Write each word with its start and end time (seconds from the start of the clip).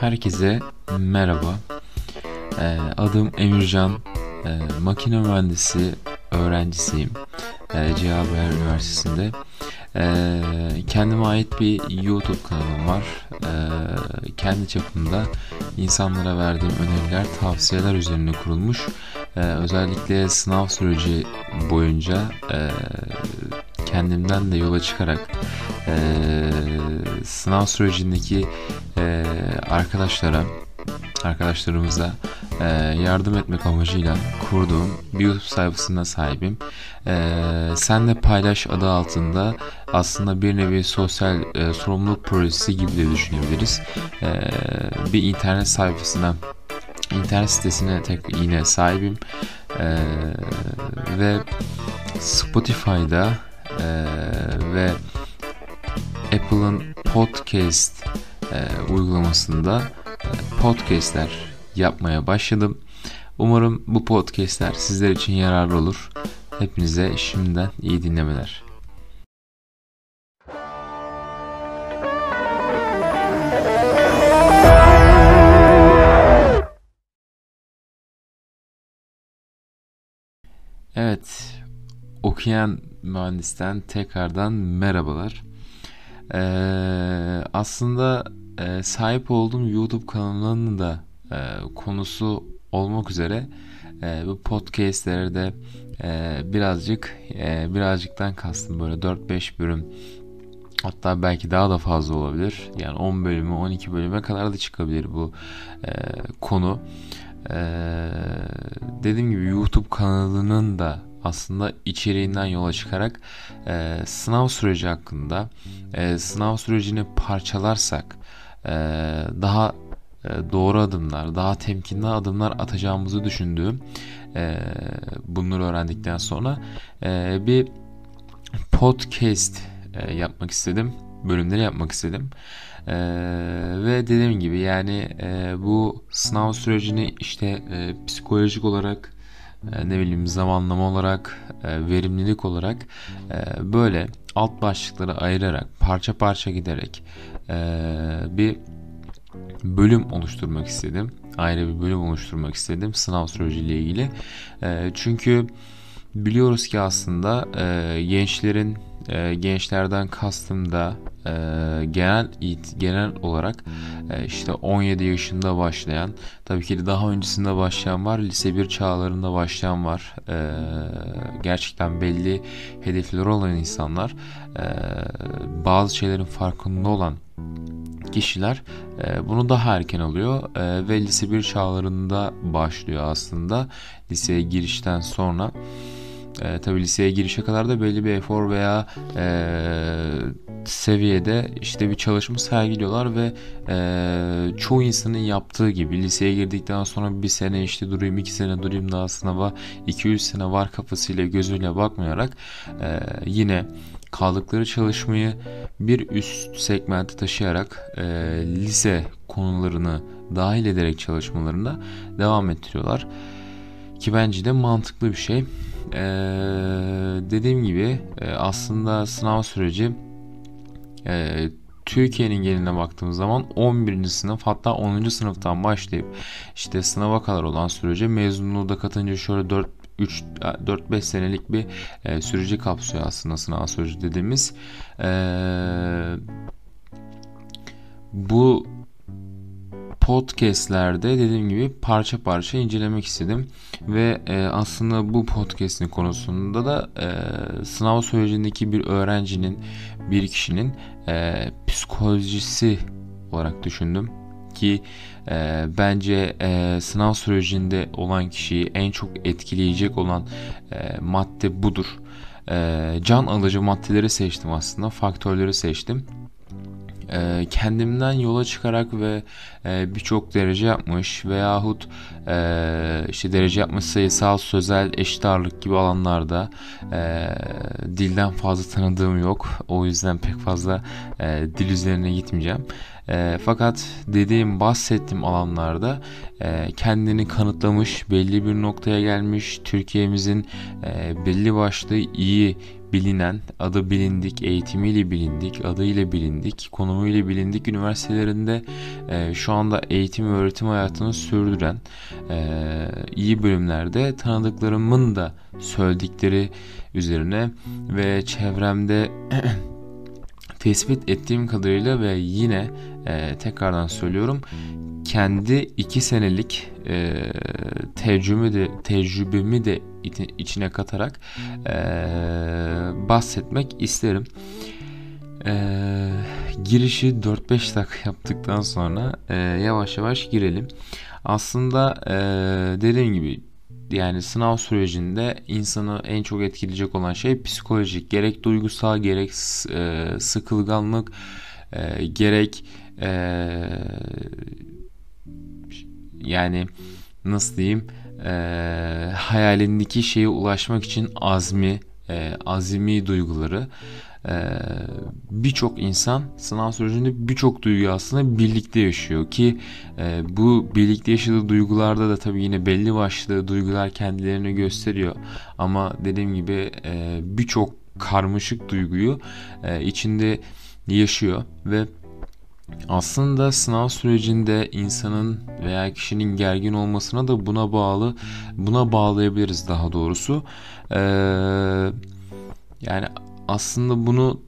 Herkese 0.00 0.60
merhaba. 0.98 1.54
Ee, 2.60 2.78
adım 2.96 3.32
Emircan. 3.38 3.98
Ee, 4.46 4.58
makine 4.80 5.18
mühendisi 5.18 5.94
öğrencisiyim. 6.30 7.10
Ee, 7.74 7.90
CHBR 7.96 8.52
Üniversitesi'nde. 8.56 9.30
Ee, 9.96 10.40
kendime 10.86 11.26
ait 11.26 11.60
bir 11.60 12.02
YouTube 12.02 12.42
kanalım 12.48 12.88
var. 12.88 13.04
Ee, 13.32 14.32
kendi 14.36 14.68
çapımda 14.68 15.24
insanlara 15.76 16.38
verdiğim 16.38 16.74
öneriler, 16.74 17.26
tavsiyeler 17.40 17.94
üzerine 17.94 18.32
kurulmuş. 18.32 18.86
Özellikle 19.36 20.28
sınav 20.28 20.66
süreci 20.66 21.26
boyunca 21.70 22.22
kendimden 23.86 24.52
de 24.52 24.56
yola 24.56 24.80
çıkarak 24.80 25.28
e, 25.86 25.96
sınav 27.24 27.66
sürecindeki 27.66 28.46
e, 28.98 29.24
arkadaşlara 29.70 30.42
arkadaşlarımıza 31.24 32.12
e, 32.60 32.64
yardım 33.02 33.38
etmek 33.38 33.66
amacıyla 33.66 34.16
kurduğum 34.50 34.98
bir 35.12 35.24
YouTube 35.24 35.44
sayfasına 35.44 36.04
sahibim. 36.04 36.58
E, 37.06 37.34
Sen 37.76 38.08
de 38.08 38.14
paylaş 38.14 38.66
adı 38.66 38.90
altında 38.90 39.54
aslında 39.92 40.42
bir 40.42 40.56
nevi 40.56 40.84
sosyal 40.84 41.42
e, 41.54 41.74
sorumluluk 41.74 42.24
projesi 42.24 42.76
gibi 42.76 42.96
de 42.96 43.10
düşünebiliriz. 43.10 43.80
E, 44.22 44.50
bir 45.12 45.22
internet 45.22 45.68
sayfasına 45.68 46.34
internet 47.12 47.50
sitesine 47.50 48.02
tek 48.02 48.36
yine 48.40 48.64
sahibim. 48.64 49.18
E, 49.80 49.98
ve 51.18 51.36
Spotify'da 52.20 53.28
e, 53.80 54.04
ve 54.74 54.90
Apple'ın 56.32 56.82
podcast 57.04 58.06
e, 58.52 58.92
uygulamasında 58.92 59.82
e, 60.24 60.60
podcastler 60.60 61.28
yapmaya 61.76 62.26
başladım. 62.26 62.78
Umarım 63.38 63.84
bu 63.86 64.04
podcastler 64.04 64.72
sizler 64.72 65.10
için 65.10 65.32
yararlı 65.32 65.76
olur. 65.76 66.10
Hepinize 66.58 67.16
şimdiden 67.16 67.70
iyi 67.82 68.02
dinlemeler. 68.02 68.62
Evet, 80.96 81.54
okuyan 82.22 82.80
mühendisten 83.02 83.80
tekrardan 83.80 84.52
merhabalar. 84.52 85.48
Ee, 86.34 86.38
aslında 87.52 88.24
e, 88.58 88.82
sahip 88.82 89.30
olduğum 89.30 89.68
YouTube 89.68 90.06
kanalının 90.06 90.78
da 90.78 91.04
e, 91.32 91.36
konusu 91.74 92.44
olmak 92.72 93.10
üzere 93.10 93.46
e, 94.02 94.22
bu 94.26 94.42
podcastlerde 94.42 95.54
e, 96.02 96.40
birazcık 96.44 97.16
e, 97.34 97.74
birazcıktan 97.74 98.34
kastım 98.34 98.80
böyle 98.80 98.94
4-5 98.94 99.58
bölüm 99.58 99.86
hatta 100.82 101.22
belki 101.22 101.50
daha 101.50 101.70
da 101.70 101.78
fazla 101.78 102.14
olabilir. 102.14 102.70
Yani 102.78 102.98
10 102.98 103.24
bölümü 103.24 103.54
12 103.54 103.92
bölüme 103.92 104.22
kadar 104.22 104.52
da 104.52 104.56
çıkabilir 104.56 105.12
bu 105.12 105.32
e, 105.84 105.92
konu. 106.40 106.78
E, 107.50 107.56
dediğim 109.02 109.30
gibi 109.30 109.44
YouTube 109.44 109.88
kanalının 109.90 110.78
da 110.78 111.07
aslında 111.28 111.72
içeriğinden 111.84 112.44
yola 112.44 112.72
çıkarak 112.72 113.20
e, 113.66 113.96
sınav 114.06 114.48
süreci 114.48 114.88
hakkında 114.88 115.50
e, 115.94 116.18
sınav 116.18 116.56
sürecini 116.56 117.04
parçalarsak 117.16 118.16
e, 118.64 118.70
daha 119.42 119.74
e, 120.24 120.28
doğru 120.52 120.80
adımlar, 120.80 121.34
daha 121.34 121.54
temkinli 121.54 122.06
adımlar 122.06 122.52
atacağımızı 122.58 123.24
düşündüğüm 123.24 123.80
e, 124.36 124.58
bunları 125.24 125.62
öğrendikten 125.62 126.18
sonra 126.18 126.58
e, 127.02 127.38
bir 127.46 127.68
podcast 128.72 129.62
e, 129.94 130.14
yapmak 130.14 130.50
istedim. 130.50 130.92
Bölümleri 131.24 131.60
yapmak 131.60 131.92
istedim. 131.92 132.30
Ee, 132.88 132.94
ve 133.84 134.06
dediğim 134.06 134.40
gibi 134.40 134.58
yani 134.58 135.08
e, 135.22 135.54
bu 135.58 136.04
sınav 136.10 136.52
sürecini 136.52 137.14
işte 137.20 137.46
e, 137.46 137.94
psikolojik 138.06 138.64
olarak 138.64 139.14
ne 139.64 139.98
bileyim 139.98 140.26
zamanlama 140.26 140.82
olarak, 140.82 141.38
e, 141.64 141.86
verimlilik 141.86 142.44
olarak 142.44 142.76
e, 143.30 143.72
böyle 143.72 144.06
alt 144.34 144.62
başlıkları 144.62 145.18
ayırarak, 145.18 145.66
parça 145.80 146.12
parça 146.12 146.50
giderek 146.50 147.04
bir 148.30 148.56
bölüm 149.64 150.12
oluşturmak 150.12 150.66
istedim. 150.66 151.12
Ayrı 151.38 151.68
bir 151.68 151.82
bölüm 151.82 152.00
oluşturmak 152.00 152.54
istedim 152.54 152.94
sınav 152.94 153.26
süreciyle 153.26 153.78
ilgili. 153.78 154.10
Çünkü 154.94 155.46
biliyoruz 156.14 156.68
ki 156.68 156.80
aslında 156.80 157.48
gençlerin 158.00 158.78
gençlerden 159.40 160.08
kastım 160.08 160.72
da 160.72 160.96
e, 161.26 161.84
genel 161.84 162.28
genel 162.78 163.12
olarak 163.22 163.64
e, 164.10 164.24
işte 164.26 164.52
17 164.52 165.04
yaşında 165.04 165.58
başlayan 165.58 166.10
tabii 166.44 166.64
ki 166.64 166.86
daha 166.86 167.10
öncesinde 167.10 167.56
başlayan 167.56 168.06
var 168.06 168.18
lise 168.18 168.56
1 168.56 168.68
çağlarında 168.68 169.32
başlayan 169.32 169.84
var 169.84 170.14
e, 170.28 170.36
gerçekten 171.42 172.00
belli 172.00 172.42
hedefleri 172.80 173.28
olan 173.28 173.56
insanlar 173.56 174.14
e, 174.58 174.64
bazı 175.64 175.96
şeylerin 175.96 176.24
farkında 176.24 176.88
olan 176.88 177.14
kişiler 178.12 178.62
e, 179.04 179.28
bunu 179.28 179.48
daha 179.48 179.76
erken 179.76 180.00
alıyor 180.00 180.56
e, 180.56 180.88
ve 180.88 181.00
lise 181.00 181.30
1 181.30 181.42
çağlarında 181.42 182.32
başlıyor 182.42 183.02
aslında 183.04 183.68
liseye 184.10 184.42
girişten 184.42 185.00
sonra. 185.00 185.50
E, 186.42 186.58
tabii 186.58 186.80
liseye 186.80 187.10
girişe 187.10 187.42
kadar 187.42 187.68
da 187.68 187.80
belli 187.80 188.04
bir 188.04 188.10
efor 188.10 188.50
veya 188.50 188.86
e, 189.16 189.24
seviyede 190.64 191.50
işte 191.60 191.90
bir 191.90 191.94
çalışma 191.94 192.38
sergiliyorlar 192.38 193.16
ve 193.16 193.32
e, 193.68 194.56
çoğu 194.56 194.82
insanın 194.82 195.18
yaptığı 195.18 195.70
gibi 195.70 196.02
liseye 196.02 196.34
girdikten 196.34 196.84
sonra 196.84 197.22
bir 197.22 197.28
sene 197.28 197.62
işte 197.62 197.90
durayım 197.90 198.18
iki 198.18 198.32
sene 198.32 198.62
durayım 198.62 198.92
daha 198.92 199.08
sınava 199.08 199.52
200 199.86 200.22
sene 200.22 200.44
var 200.44 200.72
kafasıyla 200.72 201.26
gözüyle 201.26 201.76
bakmayarak 201.76 202.36
e, 202.80 203.00
yine 203.26 203.64
kaldıkları 204.10 204.66
çalışmayı 204.66 205.34
bir 205.80 206.10
üst 206.10 206.56
segmente 206.56 207.16
taşıyarak 207.16 207.92
e, 207.96 208.02
lise 208.46 209.04
konularını 209.28 210.00
dahil 210.36 210.66
ederek 210.66 210.98
çalışmalarına 210.98 211.80
devam 212.18 212.50
ettiriyorlar. 212.50 213.06
Ki 214.00 214.12
bence 214.12 214.44
de 214.44 214.52
mantıklı 214.52 215.10
bir 215.10 215.16
şey. 215.16 215.44
Ee, 215.94 216.00
dediğim 217.30 217.64
gibi 217.64 218.00
e, 218.20 218.30
aslında 218.30 219.06
sınav 219.06 219.42
süreci 219.42 219.92
e, 221.06 221.48
Türkiye'nin 221.86 222.42
geneline 222.42 222.76
baktığımız 222.76 223.16
zaman 223.16 223.50
11. 223.56 224.04
sınıf 224.04 224.42
hatta 224.42 224.74
10. 224.74 225.08
sınıftan 225.08 225.64
başlayıp 225.64 226.06
işte 226.54 226.82
sınava 226.82 227.22
kadar 227.22 227.42
olan 227.42 227.68
sürece 227.68 228.08
mezunluğu 228.08 228.68
da 228.68 228.78
katınca 228.78 229.16
şöyle 229.16 229.50
4 229.50 229.68
3 229.98 230.24
4-5 230.40 231.02
senelik 231.02 231.52
bir 231.52 231.66
e, 232.04 232.22
süreci 232.22 232.58
kapsıyor 232.58 233.04
aslında 233.06 233.36
sınav 233.36 233.66
süreci 233.66 234.00
dediğimiz. 234.00 234.54
E, 235.00 235.10
bu 238.12 238.66
podcastlerde 240.08 241.18
dediğim 241.18 241.48
gibi 241.48 241.72
parça 241.82 242.22
parça 242.22 242.58
incelemek 242.58 243.04
istedim. 243.04 243.48
Ve 243.80 244.20
e, 244.26 244.44
aslında 244.44 245.14
bu 245.14 245.26
podcast'in 245.26 245.88
konusunda 245.88 246.66
da 246.66 246.90
e, 247.00 247.08
sınav 247.64 248.00
sürecindeki 248.00 248.72
bir 248.72 248.86
öğrencinin 248.86 249.58
bir 250.10 250.28
kişinin 250.28 250.72
e, 251.08 251.34
psikolojisi 251.66 252.78
olarak 253.32 253.62
düşündüm. 253.62 254.10
Ki 254.54 254.82
e, 255.30 255.66
bence 255.78 256.36
e, 256.40 256.78
sınav 256.80 257.12
sürecinde 257.12 257.88
olan 257.92 258.28
kişiyi 258.30 258.70
en 258.74 258.90
çok 258.90 259.10
etkileyecek 259.26 259.98
olan 259.98 260.26
e, 260.72 260.98
madde 261.00 261.62
budur. 261.62 261.98
E, 262.50 262.98
can 263.02 263.26
alıcı 263.26 263.62
maddeleri 263.62 264.10
seçtim 264.10 264.52
aslında, 264.52 264.90
faktörleri 264.90 265.54
seçtim 265.54 266.06
e, 267.12 267.46
kendimden 267.50 268.12
yola 268.12 268.44
çıkarak 268.44 268.94
ve 268.94 269.22
e, 269.64 269.94
birçok 269.94 270.34
derece 270.34 270.66
yapmış 270.66 271.24
veyahut 271.26 271.88
e, 272.26 273.06
işte 273.08 273.32
derece 273.32 273.60
yapmış 273.60 273.84
sayısal, 273.84 274.38
sözel, 274.38 274.92
eşit 274.96 275.24
ağırlık 275.24 275.62
gibi 275.62 275.76
alanlarda 275.76 276.50
e, 276.92 277.28
dilden 277.96 278.30
fazla 278.30 278.74
tanıdığım 278.74 279.18
yok. 279.18 279.48
O 279.68 279.84
yüzden 279.84 280.18
pek 280.18 280.38
fazla 280.38 280.82
e, 281.20 281.46
dil 281.58 281.70
üzerine 281.70 282.12
gitmeyeceğim. 282.12 282.66
E, 283.08 283.38
fakat 283.44 283.86
dediğim 284.06 284.60
bahsettiğim 284.60 285.24
alanlarda 285.24 286.00
e, 286.40 286.68
kendini 286.76 287.28
kanıtlamış, 287.28 288.10
belli 288.10 288.46
bir 288.46 288.54
noktaya 288.54 289.00
gelmiş, 289.00 289.60
Türkiye'mizin 289.64 290.46
e, 290.84 291.26
belli 291.26 291.54
başlı 291.54 291.96
iyi 291.96 292.56
bilinen, 292.92 293.40
adı 293.58 293.90
bilindik, 293.90 294.42
eğitimiyle 294.42 295.10
bilindik, 295.10 295.64
adıyla 295.64 296.12
bilindik, 296.12 296.68
konumuyla 296.72 297.28
bilindik 297.28 297.68
üniversitelerinde 297.68 298.64
e, 299.08 299.34
şu 299.34 299.52
anda 299.52 299.80
eğitim 299.90 300.26
ve 300.26 300.36
öğretim 300.36 300.68
hayatını 300.68 301.12
sürdüren 301.12 301.76
e, 302.30 302.88
iyi 303.16 303.42
bölümlerde 303.42 304.16
tanıdıklarımın 304.16 305.16
da 305.16 305.34
söyledikleri 305.58 306.50
üzerine 306.94 307.50
ve 307.88 308.24
çevremde 308.24 309.10
tespit 310.58 311.10
ettiğim 311.10 311.46
kadarıyla 311.46 312.00
ve 312.00 312.12
yine 312.14 312.70
e, 313.06 313.38
tekrardan 313.38 313.86
söylüyorum 313.86 314.42
kendi 315.08 315.54
iki 315.76 316.00
senelik 316.00 316.70
e, 316.86 317.12
tecrübemi 317.96 318.54
de 318.54 318.68
tecrübemi 318.84 319.64
de 319.64 319.80
içine 320.38 320.70
katarak 320.70 321.20
e, 321.66 321.74
bahsetmek 323.08 323.76
isterim. 323.78 324.24
E, 325.46 325.52
girişi 326.64 327.08
4-5 327.08 327.76
dakika 327.76 327.96
yaptıktan 328.04 328.60
sonra 328.60 329.12
e, 329.28 329.36
yavaş 329.36 329.98
yavaş 329.98 330.30
girelim. 330.30 330.68
Aslında 331.24 331.94
e, 332.06 332.14
dediğim 332.80 333.14
gibi 333.14 333.40
yani 333.90 334.22
sınav 334.22 334.56
sürecinde 334.56 335.44
insanı 335.48 336.00
en 336.04 336.22
çok 336.22 336.42
etkileyecek 336.42 336.94
olan 336.94 337.12
şey 337.12 337.42
psikolojik 337.42 338.10
gerek 338.10 338.42
duygusal 338.42 338.98
gerek 338.98 339.30
e, 339.70 340.06
sıkılganlık 340.20 341.12
e, 341.72 342.06
gerek 342.06 342.64
e, 343.00 343.10
yani 346.20 346.66
nasıl 347.24 347.56
diyeyim 347.56 347.86
e, 348.24 348.30
hayalindeki 349.16 350.02
şeye 350.02 350.28
ulaşmak 350.28 350.84
için 350.84 351.08
azmi 351.16 351.80
e, 352.08 352.32
azimi 352.46 353.06
duyguları 353.06 353.66
birçok 355.30 355.78
insan 355.78 356.22
sınav 356.36 356.70
sürecinde 356.70 357.28
birçok 357.28 357.62
duygu 357.62 357.90
aslında 357.90 358.38
birlikte 358.38 358.80
yaşıyor 358.80 359.30
ki 359.30 359.58
e, 359.98 360.22
bu 360.28 360.68
birlikte 360.74 361.10
yaşadığı 361.10 361.48
duygularda 361.48 362.08
da 362.08 362.16
tabii 362.16 362.42
yine 362.42 362.66
belli 362.66 362.94
başlı 362.94 363.48
duygular 363.48 363.90
kendilerini 363.90 364.54
gösteriyor 364.54 365.16
ama 365.58 365.92
dediğim 366.04 366.34
gibi 366.34 366.70
e, 366.84 367.20
birçok 367.22 367.74
karmaşık 367.98 368.68
duyguyu 368.68 369.20
e, 369.64 369.84
içinde 369.84 370.40
yaşıyor 370.86 371.44
ve 371.66 371.86
aslında 372.88 373.52
sınav 373.52 373.88
sürecinde 373.88 374.68
insanın 374.72 375.40
veya 375.64 375.92
kişinin 375.92 376.36
gergin 376.36 376.72
olmasına 376.72 377.28
da 377.28 377.46
buna 377.46 377.72
bağlı 377.72 378.16
buna 378.56 378.92
bağlayabiliriz 378.92 379.68
daha 379.68 379.92
doğrusu. 379.92 380.42
Ee, 380.90 380.98
yani 382.80 383.06
aslında 383.48 384.06
bunu 384.06 384.40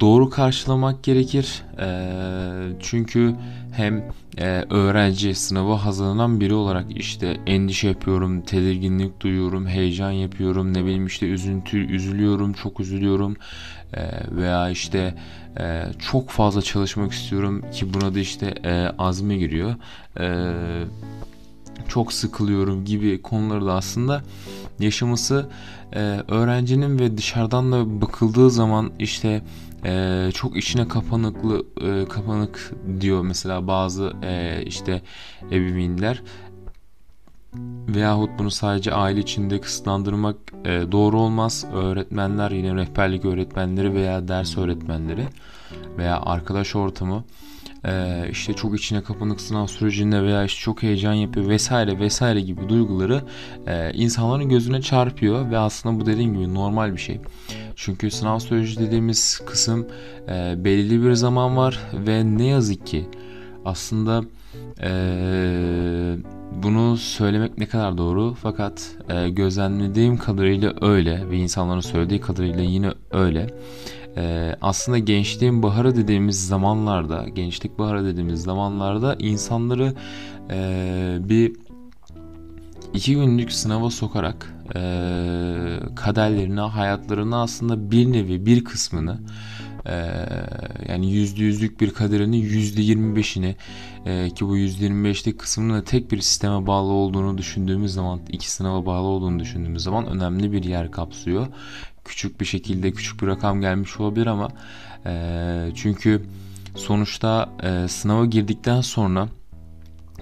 doğru 0.00 0.30
karşılamak 0.30 1.02
gerekir. 1.02 1.62
Ee, 1.80 2.72
çünkü 2.80 3.34
hem 3.72 4.12
e, 4.38 4.64
öğrenci 4.70 5.34
sınava 5.34 5.84
hazırlanan 5.84 6.40
biri 6.40 6.54
olarak 6.54 6.84
işte 6.96 7.36
endişe 7.46 7.88
yapıyorum, 7.88 8.40
tedirginlik 8.40 9.20
duyuyorum, 9.20 9.66
heyecan 9.66 10.10
yapıyorum, 10.10 10.74
ne 10.74 10.84
bileyim 10.84 11.06
işte 11.06 11.26
üzüntü, 11.26 11.78
üzülüyorum, 11.78 12.52
çok 12.52 12.80
üzülüyorum 12.80 13.36
e, 13.92 14.10
veya 14.36 14.70
işte 14.70 15.14
e, 15.58 15.84
çok 16.10 16.30
fazla 16.30 16.62
çalışmak 16.62 17.12
istiyorum 17.12 17.64
ki 17.72 17.94
buna 17.94 18.14
da 18.14 18.18
işte 18.18 18.54
e, 18.64 18.92
azme 18.98 19.36
giriyor. 19.36 19.74
E, 20.20 20.26
çok 21.88 22.12
sıkılıyorum 22.12 22.84
gibi 22.84 23.22
konuları 23.22 23.66
da 23.66 23.74
aslında 23.74 24.22
yaşaması 24.78 25.48
e, 25.92 25.98
öğrencinin 26.28 26.98
ve 26.98 27.16
dışarıdan 27.16 27.72
da 27.72 28.00
bakıldığı 28.00 28.50
zaman 28.50 28.92
işte 28.98 29.42
e, 29.84 30.30
çok 30.34 30.56
içine 30.56 30.88
kapanıklı 30.88 31.64
e, 31.80 32.08
kapanık 32.08 32.72
diyor 33.00 33.22
mesela 33.22 33.66
bazı 33.66 34.12
e, 34.22 34.62
işte 34.66 35.02
ebeveynler 35.50 36.22
veyahut 37.88 38.30
bunu 38.38 38.50
sadece 38.50 38.92
aile 38.92 39.20
içinde 39.20 39.60
kısıtlandırmak 39.60 40.36
e, 40.64 40.92
doğru 40.92 41.20
olmaz. 41.20 41.64
Öğretmenler 41.72 42.50
yine 42.50 42.74
rehberlik 42.74 43.24
öğretmenleri 43.24 43.94
veya 43.94 44.28
ders 44.28 44.58
öğretmenleri 44.58 45.28
veya 45.98 46.20
arkadaş 46.20 46.76
ortamı 46.76 47.24
e, 47.84 48.24
işte 48.30 48.52
çok 48.52 48.78
içine 48.78 49.02
kapanık 49.02 49.40
sınav 49.40 49.66
sürecinde 49.66 50.22
veya 50.22 50.44
işte 50.44 50.60
çok 50.60 50.82
heyecan 50.82 51.12
yapıyor 51.12 51.48
vesaire 51.48 51.98
vesaire 51.98 52.40
gibi 52.40 52.68
duyguları 52.68 53.22
e, 53.66 53.92
insanların 53.92 54.48
gözüne 54.48 54.82
çarpıyor 54.82 55.50
ve 55.50 55.58
aslında 55.58 56.00
bu 56.00 56.06
dediğim 56.06 56.34
gibi 56.34 56.54
normal 56.54 56.92
bir 56.92 57.00
şey. 57.00 57.20
Çünkü 57.76 58.10
sınav 58.10 58.38
süreci 58.38 58.80
dediğimiz 58.80 59.40
kısım 59.46 59.86
e, 60.28 60.54
belirli 60.64 61.02
bir 61.02 61.12
zaman 61.12 61.56
var 61.56 61.78
ve 62.06 62.24
ne 62.24 62.46
yazık 62.46 62.86
ki 62.86 63.06
aslında 63.64 64.24
eee 64.82 66.16
bunu 66.62 66.96
söylemek 66.96 67.58
ne 67.58 67.66
kadar 67.66 67.98
doğru 67.98 68.34
fakat 68.42 68.90
e, 69.08 69.28
gözlemlediğim 69.28 70.16
kadarıyla 70.16 70.74
öyle 70.80 71.30
ve 71.30 71.36
insanların 71.36 71.80
söylediği 71.80 72.20
kadarıyla 72.20 72.62
yine 72.62 72.92
öyle. 73.10 73.46
E, 74.16 74.56
aslında 74.60 74.98
gençliğin 74.98 75.62
baharı 75.62 75.96
dediğimiz 75.96 76.46
zamanlarda, 76.46 77.28
gençlik 77.28 77.78
baharı 77.78 78.04
dediğimiz 78.04 78.42
zamanlarda 78.42 79.16
insanları 79.18 79.94
e, 80.50 81.18
bir 81.20 81.52
iki 82.94 83.14
günlük 83.14 83.52
sınava 83.52 83.90
sokarak 83.90 84.54
e, 84.76 84.80
kaderlerine, 85.96 86.60
hayatlarına 86.60 87.42
aslında 87.42 87.90
bir 87.90 88.12
nevi 88.12 88.46
bir 88.46 88.64
kısmını 88.64 89.18
ee, 89.86 89.92
yani 90.88 91.12
yüzde 91.12 91.42
yüzlük 91.42 91.80
bir 91.80 91.90
kaderini 91.90 92.38
yüzde 92.38 92.82
yirmi 92.82 93.16
beşini 93.16 93.56
e, 94.06 94.30
ki 94.30 94.46
bu 94.46 94.56
yüzde 94.56 94.84
yirmi 94.84 95.04
beşlik 95.04 95.38
kısmının 95.38 95.78
da 95.78 95.84
tek 95.84 96.12
bir 96.12 96.20
sisteme 96.20 96.66
bağlı 96.66 96.92
olduğunu 96.92 97.38
düşündüğümüz 97.38 97.92
zaman 97.92 98.20
iki 98.28 98.50
sınava 98.50 98.86
bağlı 98.86 99.06
olduğunu 99.06 99.38
düşündüğümüz 99.38 99.82
zaman 99.82 100.06
önemli 100.06 100.52
bir 100.52 100.64
yer 100.64 100.90
kapsıyor. 100.90 101.46
Küçük 102.10 102.40
bir 102.40 102.44
şekilde 102.46 102.92
küçük 102.92 103.22
bir 103.22 103.26
rakam 103.26 103.60
gelmiş 103.60 104.00
olabilir 104.00 104.26
ama 104.26 104.48
e, 105.06 105.12
çünkü 105.74 106.22
sonuçta 106.76 107.48
e, 107.62 107.88
sınava 107.88 108.26
girdikten 108.26 108.80
sonra 108.80 109.28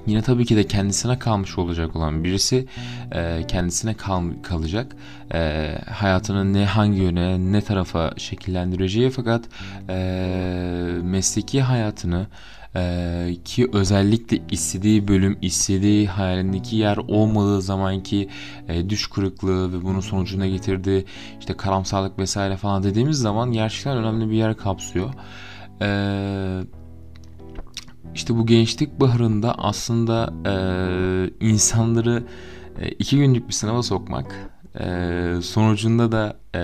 Yine 0.06 0.22
tabii 0.22 0.46
ki 0.46 0.56
de 0.56 0.66
kendisine 0.66 1.18
kalmış 1.18 1.58
olacak 1.58 1.96
olan 1.96 2.24
birisi 2.24 2.66
e, 3.12 3.46
kendisine 3.48 3.94
kal, 3.94 4.22
kalacak. 4.42 4.96
E, 5.34 5.72
hayatını 5.90 6.52
ne 6.52 6.66
hangi 6.66 7.00
yöne 7.00 7.52
ne 7.52 7.60
tarafa 7.60 8.12
şekillendireceği 8.16 9.10
fakat 9.10 9.44
e, 9.88 9.94
mesleki 11.02 11.62
hayatını 11.62 12.26
ee, 12.78 13.34
ki 13.44 13.68
özellikle 13.72 14.38
istediği 14.50 15.08
bölüm, 15.08 15.38
istediği 15.42 16.06
hayalindeki 16.06 16.76
yer 16.76 16.96
olmadığı 16.96 17.62
zamanki 17.62 18.28
e, 18.68 18.90
düş 18.90 19.06
kırıklığı 19.06 19.72
ve 19.72 19.84
bunun 19.84 20.00
sonucunda 20.00 20.46
getirdiği 20.46 21.04
işte 21.40 21.56
karamsarlık 21.56 22.18
vesaire 22.18 22.56
falan 22.56 22.82
dediğimiz 22.82 23.18
zaman 23.18 23.52
gerçekten 23.52 23.96
önemli 23.96 24.30
bir 24.30 24.36
yer 24.36 24.56
kapsıyor. 24.56 25.14
Ee, 25.82 26.60
işte 28.14 28.36
bu 28.36 28.46
gençlik 28.46 29.00
baharında 29.00 29.54
aslında 29.58 30.32
e, 30.46 30.54
insanları 31.46 32.24
e, 32.80 32.88
iki 32.88 33.18
günlük 33.18 33.48
bir 33.48 33.52
sınava 33.52 33.82
sokmak 33.82 34.57
e, 34.80 35.42
sonucunda 35.42 36.12
da 36.12 36.36
e, 36.54 36.60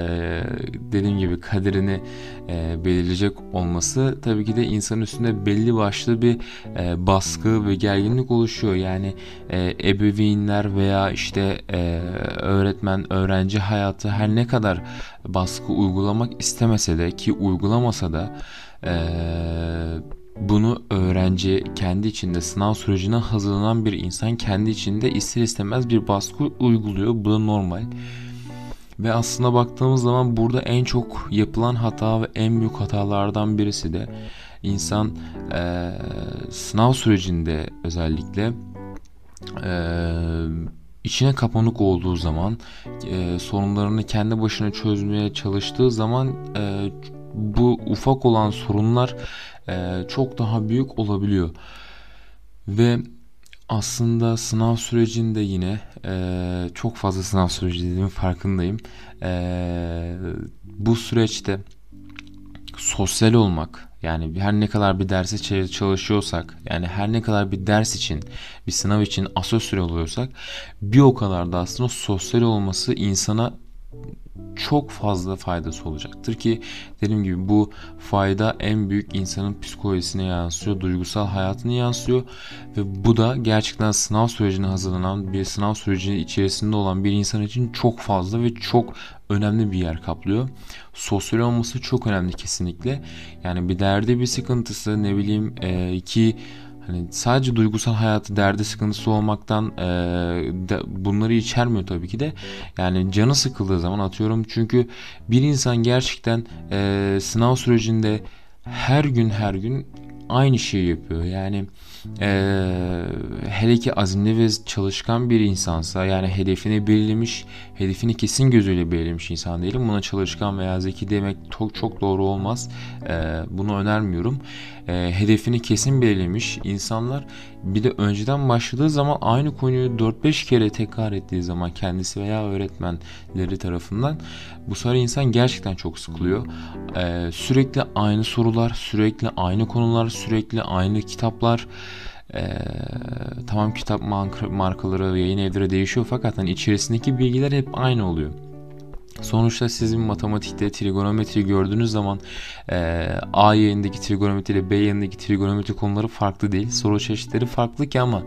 dediğim 0.93 1.19
gibi 1.19 1.41
kaderini 1.41 2.01
e, 2.49 2.85
belirleyecek 2.85 3.33
olması 3.53 4.19
tabii 4.23 4.45
ki 4.45 4.57
de 4.57 4.65
insanın 4.65 5.01
üstünde 5.01 5.47
belli 5.47 5.75
başlı 5.75 6.23
bir 6.23 6.39
e, 6.79 7.07
baskı 7.07 7.67
ve 7.67 7.75
gerginlik 7.75 8.31
oluşuyor. 8.31 8.75
Yani 8.75 9.15
e, 9.51 9.75
ebeveynler 9.85 10.77
veya 10.77 11.11
işte 11.11 11.61
e, 11.73 12.01
öğretmen, 12.41 13.13
öğrenci 13.13 13.59
hayatı 13.59 14.09
her 14.09 14.29
ne 14.29 14.47
kadar 14.47 14.83
baskı 15.29 15.73
uygulamak 15.73 16.33
istemese 16.39 16.99
de 16.99 17.11
ki 17.11 17.33
uygulamasa 17.33 18.13
da 18.13 18.37
e, 18.85 18.95
bunu 20.41 20.83
öğrenci 20.91 21.65
kendi 21.77 22.09
içinde 22.09 22.41
sınav 22.41 22.75
sürecine 22.75 23.17
hazırlanan 23.17 23.85
bir 23.85 23.93
insan 23.93 24.37
kendi 24.37 24.71
içinde 24.71 25.11
ister 25.11 25.43
istemez 25.43 25.89
bir 25.89 26.09
baskı 26.09 26.45
uyguluyor. 26.45 27.15
Bu 27.15 27.31
da 27.31 27.39
normal. 27.39 27.85
Ve 28.99 29.13
aslında 29.13 29.55
baktığımız 29.55 30.03
zaman 30.03 30.37
burada 30.37 30.61
en 30.61 30.85
çok 30.85 31.29
yapılan 31.31 31.75
hata 31.75 32.23
ve 32.23 32.27
en 32.35 32.61
büyük 32.61 32.75
hatalardan 32.75 33.59
birisi 33.59 33.93
de 33.93 34.09
insan 34.63 35.17
e, 35.53 35.91
sınav 36.51 36.93
sürecinde 36.93 37.67
özellikle 37.85 38.53
e, 39.65 39.73
içine 41.05 41.35
kapanık 41.35 41.81
olduğu 41.81 42.17
zaman 42.17 42.59
e, 43.07 43.39
sorunlarını 43.39 44.03
kendi 44.03 44.41
başına 44.41 44.71
çözmeye 44.71 45.33
çalıştığı 45.33 45.91
zaman 45.91 46.29
e, 46.57 46.91
bu 47.35 47.81
ufak 47.87 48.25
olan 48.25 48.51
sorunlar 48.51 49.17
e, 49.69 50.05
çok 50.09 50.39
daha 50.39 50.69
büyük 50.69 50.99
olabiliyor. 50.99 51.51
Ve 52.69 52.99
aslında 53.69 54.37
sınav 54.37 54.77
sürecinde 54.77 55.41
yine 55.41 55.81
e, 56.05 56.71
çok 56.75 56.97
fazla 56.97 57.23
sınav 57.23 57.49
süreci 57.49 57.79
dediğimin 57.79 58.09
farkındayım. 58.09 58.77
E, 59.23 60.17
bu 60.65 60.97
süreçte 60.97 61.61
sosyal 62.77 63.33
olmak 63.33 63.89
yani 64.03 64.41
her 64.41 64.53
ne 64.53 64.67
kadar 64.67 65.01
bir 65.01 65.09
derse 65.09 65.69
çalışıyorsak 65.69 66.59
yani 66.71 66.87
her 66.87 67.13
ne 67.13 67.23
kadar 67.23 67.53
bir 67.53 67.67
ders 67.67 67.97
için 67.97 68.21
bir 68.67 68.73
sınav 68.73 69.01
için 69.01 69.29
asosyal 69.35 69.81
oluyorsak 69.81 70.31
bir 70.83 71.01
o 71.01 71.15
kadar 71.15 71.53
da 71.53 71.59
aslında 71.59 71.89
sosyal 71.89 72.43
olması 72.43 72.95
insana 72.95 73.55
çok 74.57 74.91
fazla 74.91 75.37
faydası 75.37 75.89
olacaktır 75.89 76.35
ki 76.35 76.61
dediğim 77.01 77.25
gibi 77.25 77.49
bu 77.49 77.71
fayda 77.99 78.57
en 78.61 78.91
büyük 78.91 79.15
insanın 79.15 79.61
psikolojisine 79.61 80.25
yansıyor, 80.25 80.81
duygusal 80.81 81.27
hayatına 81.27 81.73
yansıyor 81.73 82.23
ve 82.77 83.05
bu 83.05 83.17
da 83.17 83.37
gerçekten 83.37 83.91
sınav 83.91 84.27
sürecine 84.27 84.67
hazırlanan 84.67 85.33
bir 85.33 85.45
sınav 85.45 85.75
süreci 85.75 86.15
içerisinde 86.15 86.77
olan 86.77 87.05
bir 87.05 87.13
insan 87.13 87.43
için 87.43 87.73
çok 87.73 87.99
fazla 87.99 88.43
ve 88.43 88.55
çok 88.55 88.95
önemli 89.29 89.73
bir 89.73 89.79
yer 89.79 90.03
kaplıyor. 90.03 90.49
Sosyal 90.95 91.41
olması 91.41 91.81
çok 91.81 92.07
önemli 92.07 92.33
kesinlikle. 92.33 93.03
Yani 93.45 93.69
bir 93.69 93.79
derdi 93.79 94.21
bir 94.21 94.27
sıkıntısı 94.27 95.03
ne 95.03 95.17
bileyim 95.17 95.55
e, 95.63 96.01
ki 96.01 96.37
Hani 96.87 97.05
sadece 97.11 97.57
duygusal 97.57 97.95
hayatı 97.95 98.37
derdi 98.37 98.65
sıkıntısı 98.65 99.11
olmaktan 99.11 99.73
e, 99.79 99.85
de, 100.69 100.81
bunları 100.87 101.35
içermiyor 101.35 101.87
tabii 101.87 102.09
ki 102.09 102.21
de. 102.21 102.33
Yani 102.79 103.13
canı 103.13 103.35
sıkıldığı 103.35 103.81
zaman 103.81 103.99
atıyorum 103.99 104.43
çünkü 104.49 104.89
bir 105.29 105.43
insan 105.43 105.77
gerçekten 105.77 106.47
e, 106.71 107.19
sınav 107.21 107.55
sürecinde 107.55 108.23
her 108.65 109.05
gün 109.05 109.31
her 109.31 109.55
gün 109.55 109.87
aynı 110.29 110.59
şeyi 110.59 110.89
yapıyor. 110.89 111.25
Yani 111.25 111.67
ee, 112.21 113.03
hele 113.49 113.77
ki 113.77 113.95
azimli 113.95 114.39
ve 114.39 114.49
çalışkan 114.67 115.31
bir 115.31 115.41
insansa 115.41 116.05
yani 116.05 116.29
hedefini 116.29 116.87
belirlemiş, 116.87 117.45
hedefini 117.75 118.15
kesin 118.15 118.51
gözüyle 118.51 118.93
belirlemiş 118.93 119.31
insan 119.31 119.63
değilim. 119.63 119.89
Buna 119.89 120.01
çalışkan 120.01 120.59
veya 120.59 120.81
zeki 120.81 121.11
demek 121.11 121.37
çok 121.59 121.75
çok 121.75 122.01
doğru 122.01 122.25
olmaz. 122.25 122.71
Ee, 123.09 123.41
bunu 123.51 123.77
önermiyorum. 123.77 124.39
Ee, 124.89 125.13
hedefini 125.15 125.63
kesin 125.63 126.03
belirlemiş 126.03 126.59
insanlar 126.65 127.27
bir 127.63 127.85
de 127.85 127.91
önceden 127.99 128.49
başladığı 128.49 128.91
zaman 128.91 129.19
aynı 129.21 129.57
konuyu 129.57 129.99
4-5 129.99 130.49
kere 130.49 130.71
tekrar 130.71 131.13
ettiği 131.13 131.43
zaman 131.43 131.71
kendisi 131.75 132.21
veya 132.21 132.45
öğretmenleri 132.45 133.59
tarafından 133.59 134.19
bu 134.67 134.75
sefer 134.75 134.95
insan 134.95 135.25
gerçekten 135.25 135.75
çok 135.75 135.99
sıkılıyor. 135.99 136.47
Ee, 136.97 137.33
sürekli 137.33 137.83
aynı 137.95 138.25
sorular, 138.25 138.71
sürekli 138.71 139.29
aynı 139.37 139.69
konular, 139.69 140.09
sürekli 140.09 140.63
aynı 140.63 141.03
kitaplar. 141.03 141.67
Ee, 142.35 142.59
tamam 143.47 143.75
kitap 143.75 144.03
markaları, 144.51 145.19
yayın 145.19 145.39
evleri 145.39 145.71
değişiyor 145.71 146.07
fakat 146.11 146.39
hani 146.39 146.51
içerisindeki 146.51 147.19
bilgiler 147.19 147.53
hep 147.53 147.69
aynı 147.73 148.09
oluyor. 148.11 148.31
Sonuçta 149.21 149.69
sizin 149.69 150.01
matematikte 150.01 150.71
trigonometri 150.71 151.47
gördüğünüz 151.47 151.91
zaman 151.91 152.21
e, 152.71 153.09
A 153.33 153.55
yayındaki 153.55 154.01
trigonometri 154.01 154.55
ile 154.55 154.71
B 154.71 154.77
yayındaki 154.77 155.17
trigonometri 155.17 155.77
konuları 155.77 156.09
farklı 156.09 156.53
değil. 156.53 156.71
Soru 156.71 157.01
çeşitleri 157.01 157.47
farklı 157.47 157.87
ki 157.87 158.01
ama 158.01 158.23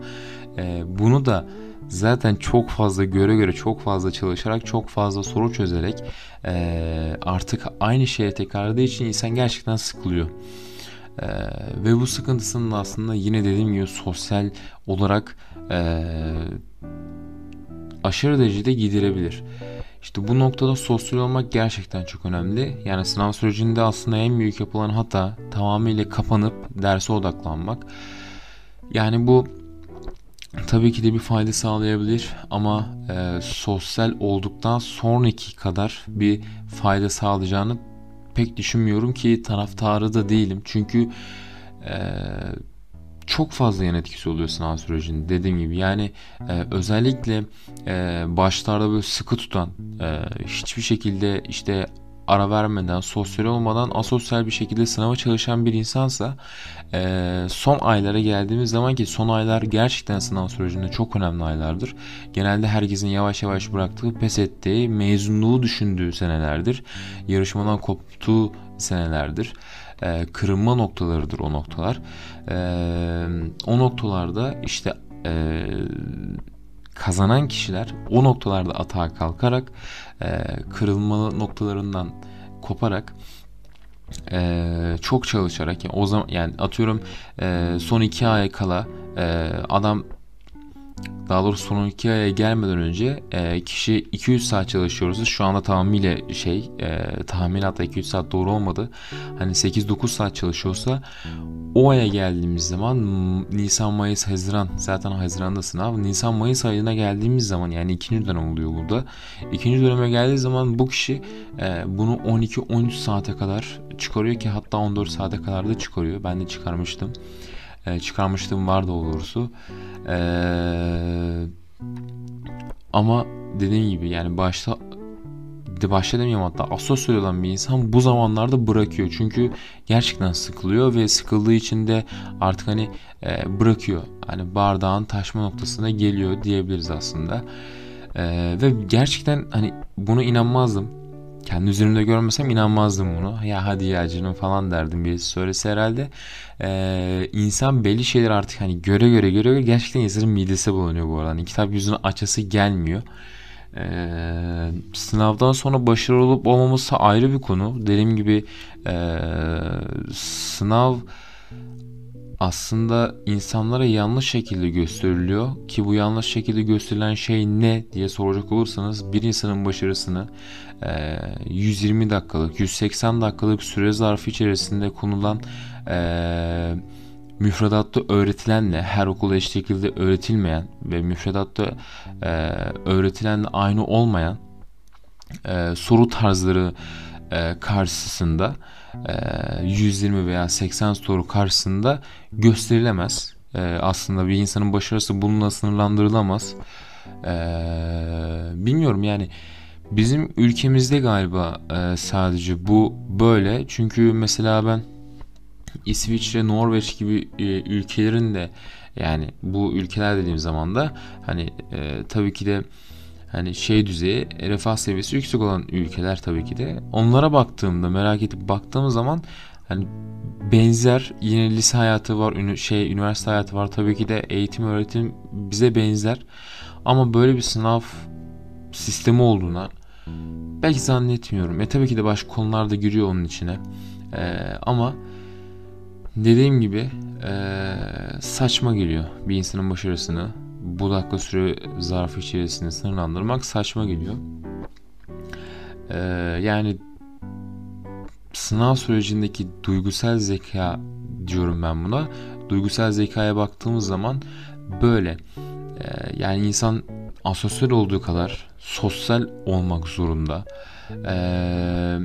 e, 0.58 0.82
bunu 0.86 1.24
da 1.24 1.48
zaten 1.88 2.34
çok 2.34 2.70
fazla 2.70 3.04
göre 3.04 3.36
göre 3.36 3.52
çok 3.52 3.80
fazla 3.80 4.10
çalışarak 4.10 4.66
çok 4.66 4.88
fazla 4.88 5.22
soru 5.22 5.52
çözerek 5.52 6.04
e, 6.44 7.16
artık 7.22 7.66
aynı 7.80 8.06
şeye 8.06 8.34
tekrarladığı 8.34 8.80
için 8.80 9.04
insan 9.04 9.30
gerçekten 9.30 9.76
sıkılıyor. 9.76 10.28
Ee, 11.22 11.26
ve 11.84 12.00
bu 12.00 12.06
sıkıntısının 12.06 12.70
aslında 12.70 13.14
yine 13.14 13.44
dediğim 13.44 13.72
gibi 13.72 13.86
sosyal 13.86 14.50
olarak 14.86 15.36
e, 15.70 16.04
aşırı 18.04 18.38
derecede 18.38 18.72
giderebilir. 18.72 19.44
İşte 20.02 20.28
bu 20.28 20.38
noktada 20.38 20.76
sosyal 20.76 21.20
olmak 21.20 21.52
gerçekten 21.52 22.04
çok 22.04 22.26
önemli. 22.26 22.82
Yani 22.84 23.04
sınav 23.04 23.32
sürecinde 23.32 23.82
aslında 23.82 24.16
en 24.16 24.38
büyük 24.38 24.60
yapılan 24.60 24.90
hata 24.90 25.36
tamamıyla 25.50 26.08
kapanıp 26.08 26.54
derse 26.82 27.12
odaklanmak. 27.12 27.86
Yani 28.90 29.26
bu 29.26 29.46
tabii 30.66 30.92
ki 30.92 31.02
de 31.02 31.14
bir 31.14 31.18
fayda 31.18 31.52
sağlayabilir 31.52 32.28
ama 32.50 32.88
e, 33.10 33.40
sosyal 33.42 34.14
olduktan 34.20 34.78
sonraki 34.78 35.56
kadar 35.56 36.04
bir 36.08 36.40
fayda 36.82 37.08
sağlayacağını 37.10 37.78
pek 38.34 38.56
düşünmüyorum 38.56 39.14
ki 39.14 39.42
taraftarı 39.42 40.14
da 40.14 40.28
değilim. 40.28 40.62
Çünkü 40.64 41.08
e, 41.84 41.94
çok 43.28 43.52
fazla 43.52 43.84
yan 43.84 43.94
etkisi 43.94 44.28
oluyor 44.28 44.48
sınav 44.48 44.76
sürecinde 44.76 45.28
dediğim 45.28 45.58
gibi. 45.58 45.76
Yani 45.76 46.12
e, 46.48 46.64
özellikle 46.70 47.44
e, 47.86 48.24
başlarda 48.26 48.90
böyle 48.90 49.02
sıkı 49.02 49.36
tutan 49.36 49.70
e, 50.00 50.20
hiçbir 50.46 50.82
şekilde 50.82 51.42
işte 51.48 51.86
ara 52.26 52.50
vermeden, 52.50 53.00
sosyal 53.00 53.46
olmadan 53.46 53.90
asosyal 53.94 54.46
bir 54.46 54.50
şekilde 54.50 54.86
sınava 54.86 55.16
çalışan 55.16 55.66
bir 55.66 55.72
insansa 55.72 56.36
e, 56.92 57.46
son 57.48 57.78
aylara 57.78 58.20
geldiğimiz 58.20 58.70
zaman 58.70 58.94
ki 58.94 59.06
son 59.06 59.28
aylar 59.28 59.62
gerçekten 59.62 60.18
sınav 60.18 60.48
sürecinde 60.48 60.88
çok 60.88 61.16
önemli 61.16 61.44
aylardır. 61.44 61.94
Genelde 62.32 62.68
herkesin 62.68 63.08
yavaş 63.08 63.42
yavaş 63.42 63.72
bıraktığı, 63.72 64.14
pes 64.14 64.38
ettiği, 64.38 64.88
mezunluğu 64.88 65.62
düşündüğü 65.62 66.12
senelerdir. 66.12 66.82
Yarışmadan 67.28 67.78
koptuğu 67.78 68.52
senelerdir. 68.78 69.52
E, 70.02 70.26
kırılma 70.32 70.74
noktalarıdır 70.74 71.38
o 71.38 71.52
noktalar. 71.52 72.00
E, 72.48 72.56
o 73.66 73.78
noktalarda 73.78 74.54
işte 74.62 74.94
e, 75.26 75.64
kazanan 76.94 77.48
kişiler 77.48 77.94
o 78.10 78.24
noktalarda 78.24 78.72
atağa 78.72 79.14
kalkarak 79.14 79.72
e, 80.22 80.44
kırılma 80.70 81.30
noktalarından 81.30 82.10
koparak 82.62 83.14
e, 84.32 84.96
çok 85.00 85.28
çalışarak 85.28 85.84
yani 85.84 85.94
o 85.94 86.06
zaman 86.06 86.28
yani 86.28 86.54
atıyorum 86.58 87.02
e, 87.42 87.76
son 87.80 88.00
iki 88.00 88.26
aya 88.26 88.52
kala 88.52 88.86
e, 89.16 89.50
adam 89.68 90.04
daha 91.28 91.44
doğrusu 91.44 91.64
son 91.64 91.86
iki 91.86 92.10
aya 92.10 92.30
gelmeden 92.30 92.78
önce 92.78 93.22
e, 93.32 93.60
kişi 93.60 93.96
200 93.98 94.48
saat 94.48 94.68
çalışıyoruz. 94.68 95.24
Şu 95.24 95.44
anda 95.44 95.62
tamamıyla 95.62 96.34
şey 96.34 96.70
e, 96.78 97.22
tahminatta 97.22 97.84
200 97.84 98.08
saat 98.08 98.32
doğru 98.32 98.52
olmadı. 98.52 98.90
Hani 99.38 99.52
8-9 99.52 100.08
saat 100.08 100.34
çalışıyorsa 100.34 101.02
o 101.74 101.90
aya 101.90 102.06
geldiğimiz 102.06 102.68
zaman 102.68 102.98
Nisan, 103.52 103.92
Mayıs, 103.92 104.26
Haziran 104.26 104.68
zaten 104.76 105.10
Haziran'da 105.10 105.62
sınav. 105.62 106.02
Nisan, 106.02 106.34
Mayıs 106.34 106.64
ayına 106.64 106.94
geldiğimiz 106.94 107.46
zaman 107.46 107.70
yani 107.70 107.92
ikinci 107.92 108.26
dönem 108.26 108.52
oluyor 108.52 108.70
burada. 108.74 109.04
İkinci 109.52 109.82
döneme 109.82 110.10
geldiği 110.10 110.38
zaman 110.38 110.78
bu 110.78 110.88
kişi 110.88 111.22
e, 111.60 111.84
bunu 111.86 112.14
12-13 112.14 112.90
saate 112.90 113.36
kadar 113.36 113.80
çıkarıyor 113.98 114.40
ki 114.40 114.48
hatta 114.48 114.76
14 114.76 115.08
saate 115.08 115.42
kadar 115.42 115.68
da 115.68 115.78
çıkarıyor. 115.78 116.24
Ben 116.24 116.40
de 116.40 116.46
çıkarmıştım. 116.46 117.12
E, 117.86 118.00
çıkarmışlığım 118.00 118.66
var 118.66 118.88
doğrusu. 118.88 119.50
E, 120.08 120.18
ama 122.92 123.26
dediğim 123.60 123.90
gibi 123.90 124.08
yani 124.08 124.36
başta 124.36 124.78
de 125.80 125.90
başta 125.90 126.18
demeyeyim 126.18 126.40
hatta 126.40 126.64
asosyal 126.64 127.16
olan 127.16 127.42
bir 127.42 127.48
insan 127.48 127.92
bu 127.92 128.00
zamanlarda 128.00 128.66
bırakıyor. 128.66 129.14
Çünkü 129.18 129.52
gerçekten 129.86 130.32
sıkılıyor 130.32 130.94
ve 130.94 131.08
sıkıldığı 131.08 131.52
için 131.52 131.86
de 131.86 132.04
artık 132.40 132.68
hani 132.68 132.90
e, 133.22 133.60
bırakıyor. 133.60 134.02
Hani 134.26 134.54
bardağın 134.54 135.04
taşma 135.04 135.42
noktasına 135.42 135.90
geliyor 135.90 136.42
diyebiliriz 136.42 136.90
aslında. 136.90 137.44
E, 138.14 138.22
ve 138.62 138.70
gerçekten 138.88 139.46
hani 139.50 139.74
buna 139.98 140.22
inanmazdım 140.22 140.97
kendi 141.48 141.70
üzerimde 141.70 142.02
görmesem 142.04 142.50
inanmazdım 142.50 143.16
bunu. 143.16 143.46
Ya 143.46 143.66
hadi 143.66 143.84
ya 143.84 144.08
canım 144.08 144.34
falan 144.34 144.70
derdim 144.70 145.04
birisi 145.04 145.26
söylese 145.26 145.70
herhalde. 145.70 146.10
Ee, 146.60 147.28
insan 147.32 147.84
belli 147.84 148.04
şeyler 148.04 148.30
artık 148.30 148.60
hani 148.60 148.82
göre 148.82 149.10
göre 149.10 149.30
göre 149.30 149.50
göre 149.50 149.62
gerçekten 149.62 150.00
insanın 150.00 150.28
midesi 150.28 150.72
bulunuyor 150.72 151.08
bu 151.08 151.18
arada. 151.18 151.30
Hani 151.30 151.44
kitap 151.44 151.72
yüzünü 151.72 151.96
açası 152.02 152.40
gelmiyor. 152.42 153.02
Ee, 153.76 154.70
sınavdan 154.94 155.52
sonra 155.52 155.86
başarılı 155.86 156.24
olup 156.24 156.46
olmaması 156.46 156.96
ayrı 156.96 157.32
bir 157.32 157.40
konu. 157.40 157.76
Dediğim 157.80 158.16
gibi 158.16 158.44
e, 158.86 159.18
sınav 160.12 160.96
aslında 162.40 163.14
insanlara 163.26 163.84
yanlış 163.84 164.30
şekilde 164.30 164.70
gösteriliyor 164.70 165.68
ki 165.68 165.84
bu 165.84 165.94
yanlış 165.94 166.26
şekilde 166.26 166.62
gösterilen 166.62 167.14
şey 167.14 167.46
ne 167.46 167.84
diye 167.92 168.08
soracak 168.08 168.52
olursanız 168.52 169.12
bir 169.12 169.22
insanın 169.22 169.64
başarısını 169.64 170.28
120 171.46 172.04
e, 172.04 172.10
dakikalık 172.10 172.60
180 172.60 173.20
dakikalık 173.20 173.62
süre 173.62 173.92
zarfı 173.92 174.30
içerisinde 174.30 174.90
konulan 174.90 175.40
müfredatta 177.38 178.00
öğretilenle 178.08 178.82
her 178.82 179.06
okula 179.06 179.36
eşit 179.36 179.52
şekilde 179.52 179.90
öğretilmeyen 179.90 180.68
ve 180.82 181.02
müfredatta 181.02 181.76
öğretilenle 182.86 183.48
aynı 183.52 183.84
olmayan 183.84 184.38
soru 185.74 186.08
tarzları 186.08 186.72
karşısında 187.60 188.54
120 189.62 190.26
veya 190.26 190.48
80 190.48 190.92
soru 190.92 191.26
karşısında 191.26 192.02
gösterilemez. 192.32 193.34
E, 193.54 193.60
aslında 193.60 194.28
bir 194.28 194.34
insanın 194.34 194.72
başarısı 194.72 195.22
bununla 195.22 195.50
sınırlandırılamaz. 195.50 196.54
E, 197.24 197.34
bilmiyorum 198.54 199.02
yani 199.02 199.28
bizim 199.90 200.32
ülkemizde 200.36 200.98
galiba 200.98 201.60
e, 201.70 201.96
sadece 201.96 202.66
bu 202.66 202.94
böyle. 203.08 203.64
Çünkü 203.68 204.12
mesela 204.12 204.66
ben 204.66 204.82
İsviçre, 205.86 206.46
Norveç 206.46 206.98
gibi 206.98 207.28
e, 207.38 207.44
ülkelerin 207.44 208.34
de 208.34 208.50
yani 208.96 209.30
bu 209.42 209.72
ülkeler 209.72 210.16
dediğim 210.16 210.38
zaman 210.38 210.74
da 210.74 210.92
hani 211.26 211.50
e, 211.72 212.02
tabii 212.08 212.32
ki 212.32 212.46
de 212.46 212.62
hani 213.32 213.54
şey 213.54 213.86
düzeyi 213.86 214.28
refah 214.40 214.76
seviyesi 214.76 215.16
yüksek 215.16 215.40
olan 215.40 215.64
ülkeler 215.72 216.22
tabii 216.22 216.44
ki 216.44 216.56
de 216.56 216.80
onlara 216.92 217.32
baktığımda 217.32 217.90
merak 217.90 218.22
edip 218.22 218.48
baktığım 218.48 218.90
zaman 218.90 219.22
hani 219.68 219.86
benzer 220.52 221.12
yine 221.20 221.50
lise 221.50 221.78
hayatı 221.78 222.18
var 222.18 222.56
şey 222.56 222.92
üniversite 222.92 223.30
hayatı 223.30 223.56
var 223.56 223.70
tabii 223.70 223.96
ki 223.96 224.08
de 224.08 224.22
eğitim 224.28 224.64
öğretim 224.64 225.14
bize 225.32 225.74
benzer 225.74 226.18
ama 226.84 227.14
böyle 227.14 227.36
bir 227.36 227.40
sınav 227.40 227.80
sistemi 228.72 229.22
olduğuna 229.22 229.68
belki 230.62 230.80
zannetmiyorum. 230.80 231.60
E 231.60 231.66
tabii 231.66 231.88
ki 231.88 231.96
de 231.96 232.04
başka 232.04 232.28
konular 232.28 232.70
da 232.70 232.74
giriyor 232.74 233.08
onun 233.08 233.24
içine. 233.24 233.58
E, 234.12 234.52
ama 234.62 234.94
dediğim 236.16 236.60
gibi 236.60 236.90
e, 237.28 237.30
saçma 238.20 238.74
geliyor 238.76 239.04
bir 239.28 239.36
insanın 239.36 239.70
başarısını 239.70 240.28
bu 240.60 240.90
dakika 240.90 241.18
süre 241.18 241.56
zarfı 241.78 242.20
içerisinde 242.20 242.70
sınırlandırmak 242.70 243.44
saçma 243.44 243.84
geliyor. 243.84 244.14
Ee, 245.90 245.98
yani 246.42 246.78
sınav 248.32 248.74
sürecindeki 248.74 249.46
duygusal 249.62 250.18
zeka 250.18 250.80
diyorum 251.26 251.62
ben 251.62 251.84
buna. 251.84 252.08
Duygusal 252.48 252.92
zekaya 252.92 253.36
baktığımız 253.36 253.86
zaman 253.86 254.22
böyle. 254.82 255.16
Ee, 255.80 256.16
yani 256.16 256.46
insan 256.46 256.82
asosyal 257.24 257.70
olduğu 257.70 258.02
kadar 258.02 258.48
sosyal 258.58 259.28
olmak 259.46 259.88
zorunda. 259.88 260.44
Ee, 261.06 261.98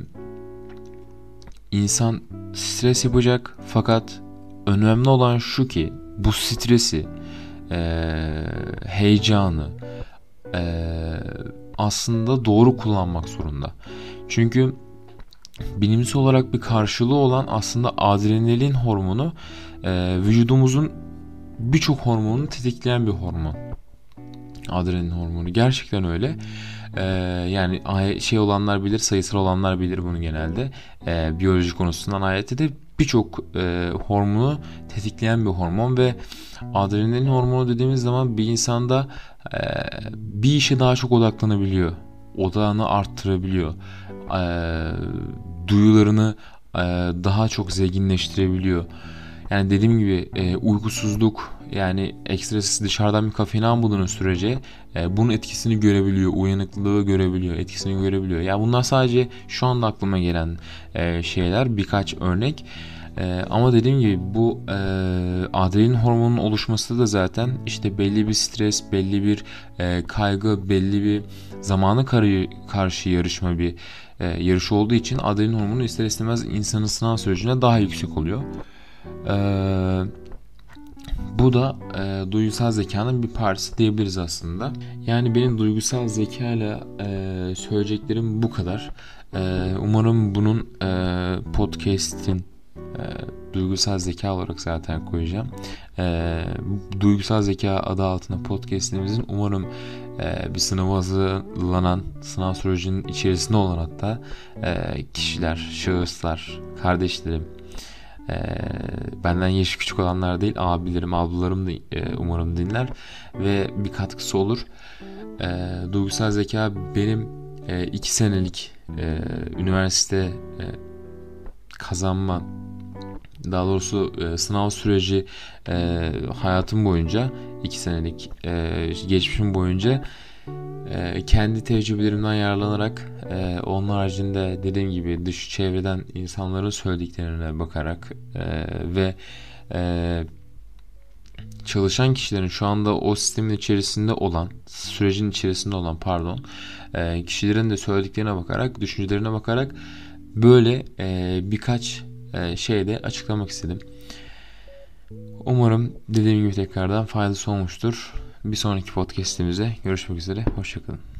insan 1.70 2.20
stres 2.54 3.04
yapacak 3.04 3.56
fakat 3.66 4.20
önemli 4.66 5.08
olan 5.08 5.38
şu 5.38 5.68
ki 5.68 5.92
bu 6.18 6.32
stresi 6.32 7.06
e, 7.74 7.78
heyecanı 8.86 9.68
e, 10.54 10.62
aslında 11.78 12.44
doğru 12.44 12.76
kullanmak 12.76 13.28
zorunda. 13.28 13.70
Çünkü 14.28 14.74
bilimsel 15.76 16.22
olarak 16.22 16.52
bir 16.52 16.60
karşılığı 16.60 17.14
olan 17.14 17.46
aslında 17.48 17.92
adrenalin 17.96 18.74
hormonu 18.74 19.32
e, 19.84 20.16
vücudumuzun 20.20 20.92
birçok 21.58 21.98
hormonunu 21.98 22.46
tetikleyen 22.46 23.06
bir 23.06 23.12
hormon. 23.12 23.56
Adrenalin 24.68 25.10
hormonu 25.10 25.52
gerçekten 25.52 26.04
öyle. 26.04 26.36
Ee, 26.96 27.02
yani 27.48 27.82
şey 28.20 28.38
olanlar 28.38 28.84
bilir, 28.84 28.98
sayısal 28.98 29.38
olanlar 29.38 29.80
bilir 29.80 30.04
bunu 30.04 30.20
genelde. 30.20 30.70
Ee, 31.06 31.30
biyoloji 31.40 31.74
konusundan 31.74 32.22
ayette 32.22 32.58
de 32.58 32.68
birçok 32.98 33.40
e, 33.56 33.90
hormonu 34.06 34.58
tetikleyen 34.88 35.44
bir 35.44 35.50
hormon 35.50 35.96
ve 35.96 36.14
adrenalin 36.74 37.26
hormonu 37.26 37.68
dediğimiz 37.68 38.02
zaman 38.02 38.38
bir 38.38 38.44
insanda 38.44 39.08
e, 39.54 39.58
bir 40.14 40.52
işe 40.52 40.80
daha 40.80 40.96
çok 40.96 41.12
odaklanabiliyor. 41.12 41.92
Odağını 42.36 42.88
arttırabiliyor. 42.88 43.74
E, 44.34 44.42
duyularını 45.68 46.34
e, 46.74 46.80
daha 47.24 47.48
çok 47.48 47.72
zenginleştirebiliyor. 47.72 48.84
Yani 49.50 49.70
dediğim 49.70 49.98
gibi 49.98 50.28
e, 50.34 50.56
uykusuzluk 50.56 51.54
yani 51.72 52.14
ekstrası 52.26 52.84
dışarıdan 52.84 53.26
bir 53.26 53.32
kafein 53.32 53.62
almadığınız 53.62 54.10
sürece 54.10 54.58
e, 54.96 55.16
bunun 55.16 55.30
etkisini 55.30 55.80
görebiliyor. 55.80 56.32
Uyanıklılığı 56.34 57.02
görebiliyor. 57.02 57.54
Etkisini 57.54 58.02
görebiliyor. 58.02 58.40
Ya 58.40 58.46
yani 58.46 58.62
bunlar 58.62 58.82
sadece 58.82 59.28
şu 59.48 59.66
anda 59.66 59.86
aklıma 59.86 60.18
gelen 60.18 60.58
e, 60.94 61.22
şeyler. 61.22 61.76
Birkaç 61.76 62.14
örnek. 62.14 62.64
E, 63.18 63.44
ama 63.50 63.72
dediğim 63.72 64.00
gibi 64.00 64.18
bu 64.34 64.60
e, 64.68 64.72
adrenalin 65.52 65.94
hormonunun 65.94 66.38
oluşması 66.38 66.98
da 66.98 67.06
zaten 67.06 67.50
işte 67.66 67.98
belli 67.98 68.28
bir 68.28 68.32
stres, 68.32 68.92
belli 68.92 69.24
bir 69.24 69.44
e, 69.78 70.02
kaygı, 70.08 70.68
belli 70.68 71.04
bir 71.04 71.22
zamanı 71.60 72.04
karşı 72.68 73.08
yarışma 73.08 73.58
bir 73.58 73.74
e, 74.20 74.26
yarış 74.26 74.72
olduğu 74.72 74.94
için 74.94 75.18
adrenalin 75.22 75.58
hormonu 75.58 75.84
ister 75.84 76.04
istemez 76.04 76.44
insanın 76.44 76.86
sınav 76.86 77.16
sürecinde 77.16 77.62
daha 77.62 77.78
yüksek 77.78 78.16
oluyor. 78.16 78.42
Eee 79.26 80.24
bu 81.38 81.52
da 81.52 81.76
e, 81.98 82.32
duygusal 82.32 82.70
zekanın 82.70 83.22
bir 83.22 83.28
parçası 83.28 83.78
diyebiliriz 83.78 84.18
aslında. 84.18 84.72
Yani 85.06 85.34
benim 85.34 85.58
duygusal 85.58 86.08
zekayla 86.08 86.80
e, 87.00 87.06
söyleyeceklerim 87.56 88.42
bu 88.42 88.50
kadar. 88.50 88.90
E, 89.34 89.72
umarım 89.80 90.34
bunun 90.34 90.68
e, 90.82 91.36
podcast'in 91.52 92.44
e, 92.76 93.02
duygusal 93.52 93.98
zeka 93.98 94.34
olarak 94.34 94.60
zaten 94.60 95.04
koyacağım. 95.04 95.48
E, 95.98 96.44
duygusal 97.00 97.42
zeka 97.42 97.70
adı 97.70 98.04
altında 98.04 98.42
podcast'imizin 98.42 99.24
umarım 99.28 99.66
e, 100.20 100.54
bir 100.54 100.60
sınava 100.60 100.96
hazırlanan, 100.96 102.02
sınav 102.20 102.54
sürecinin 102.54 103.08
içerisinde 103.08 103.56
olan 103.56 103.78
hatta 103.78 104.20
e, 104.62 105.02
kişiler, 105.14 105.56
şahıslar, 105.56 106.60
kardeşlerim, 106.82 107.44
e, 108.28 108.36
benden 109.24 109.48
yaşı 109.48 109.78
küçük 109.78 109.98
olanlar 109.98 110.40
değil 110.40 110.54
abilerim 110.56 111.14
ablalarım 111.14 111.66
da 111.66 111.70
e, 111.70 112.16
umarım 112.16 112.56
dinler 112.56 112.88
ve 113.34 113.70
bir 113.76 113.92
katkısı 113.92 114.38
olur. 114.38 114.66
E, 115.40 115.48
duygusal 115.92 116.30
zeka 116.30 116.72
benim 116.94 117.28
e, 117.68 117.86
iki 117.86 118.14
senelik 118.14 118.72
e, 118.98 119.18
üniversite 119.58 120.16
e, 120.60 120.64
kazanma 121.78 122.42
daha 123.50 123.66
doğrusu 123.66 124.12
e, 124.18 124.38
sınav 124.38 124.70
süreci 124.70 125.26
e, 125.68 126.10
hayatım 126.42 126.84
boyunca 126.84 127.30
iki 127.64 127.78
senelik 127.78 128.30
e, 128.44 128.86
geçmişim 129.08 129.54
boyunca 129.54 130.04
e, 130.90 131.26
kendi 131.26 131.64
tecrübelerimden 131.64 132.34
yararlanarak 132.34 133.12
e, 133.30 133.60
onun 133.60 133.88
haricinde 133.88 134.60
dediğim 134.62 134.90
gibi 134.90 135.26
dış 135.26 135.50
çevreden 135.50 136.04
insanların 136.14 136.70
söylediklerine 136.70 137.58
bakarak 137.58 138.12
e, 138.34 138.66
ve 138.94 139.14
e, 139.74 140.24
çalışan 141.64 142.14
kişilerin 142.14 142.48
şu 142.48 142.66
anda 142.66 142.98
o 142.98 143.14
sistemin 143.14 143.54
içerisinde 143.54 144.12
olan 144.12 144.50
sürecin 144.66 145.30
içerisinde 145.30 145.76
olan 145.76 145.98
pardon 145.98 146.44
e, 146.94 147.24
kişilerin 147.24 147.70
de 147.70 147.76
söylediklerine 147.76 148.36
bakarak 148.36 148.80
düşüncelerine 148.80 149.32
bakarak 149.32 149.74
böyle 150.34 150.84
birkaç 151.50 152.02
şeyde 152.56 152.98
açıklamak 152.98 153.50
istedim. 153.50 153.78
Umarım 155.44 155.92
dediğim 156.08 156.42
gibi 156.42 156.54
tekrardan 156.54 157.04
faydası 157.04 157.50
olmuştur. 157.50 158.12
Bir 158.44 158.56
sonraki 158.56 158.92
podcast'imize 158.92 159.76
görüşmek 159.84 160.18
üzere. 160.18 160.44
Hoşçakalın. 160.56 161.13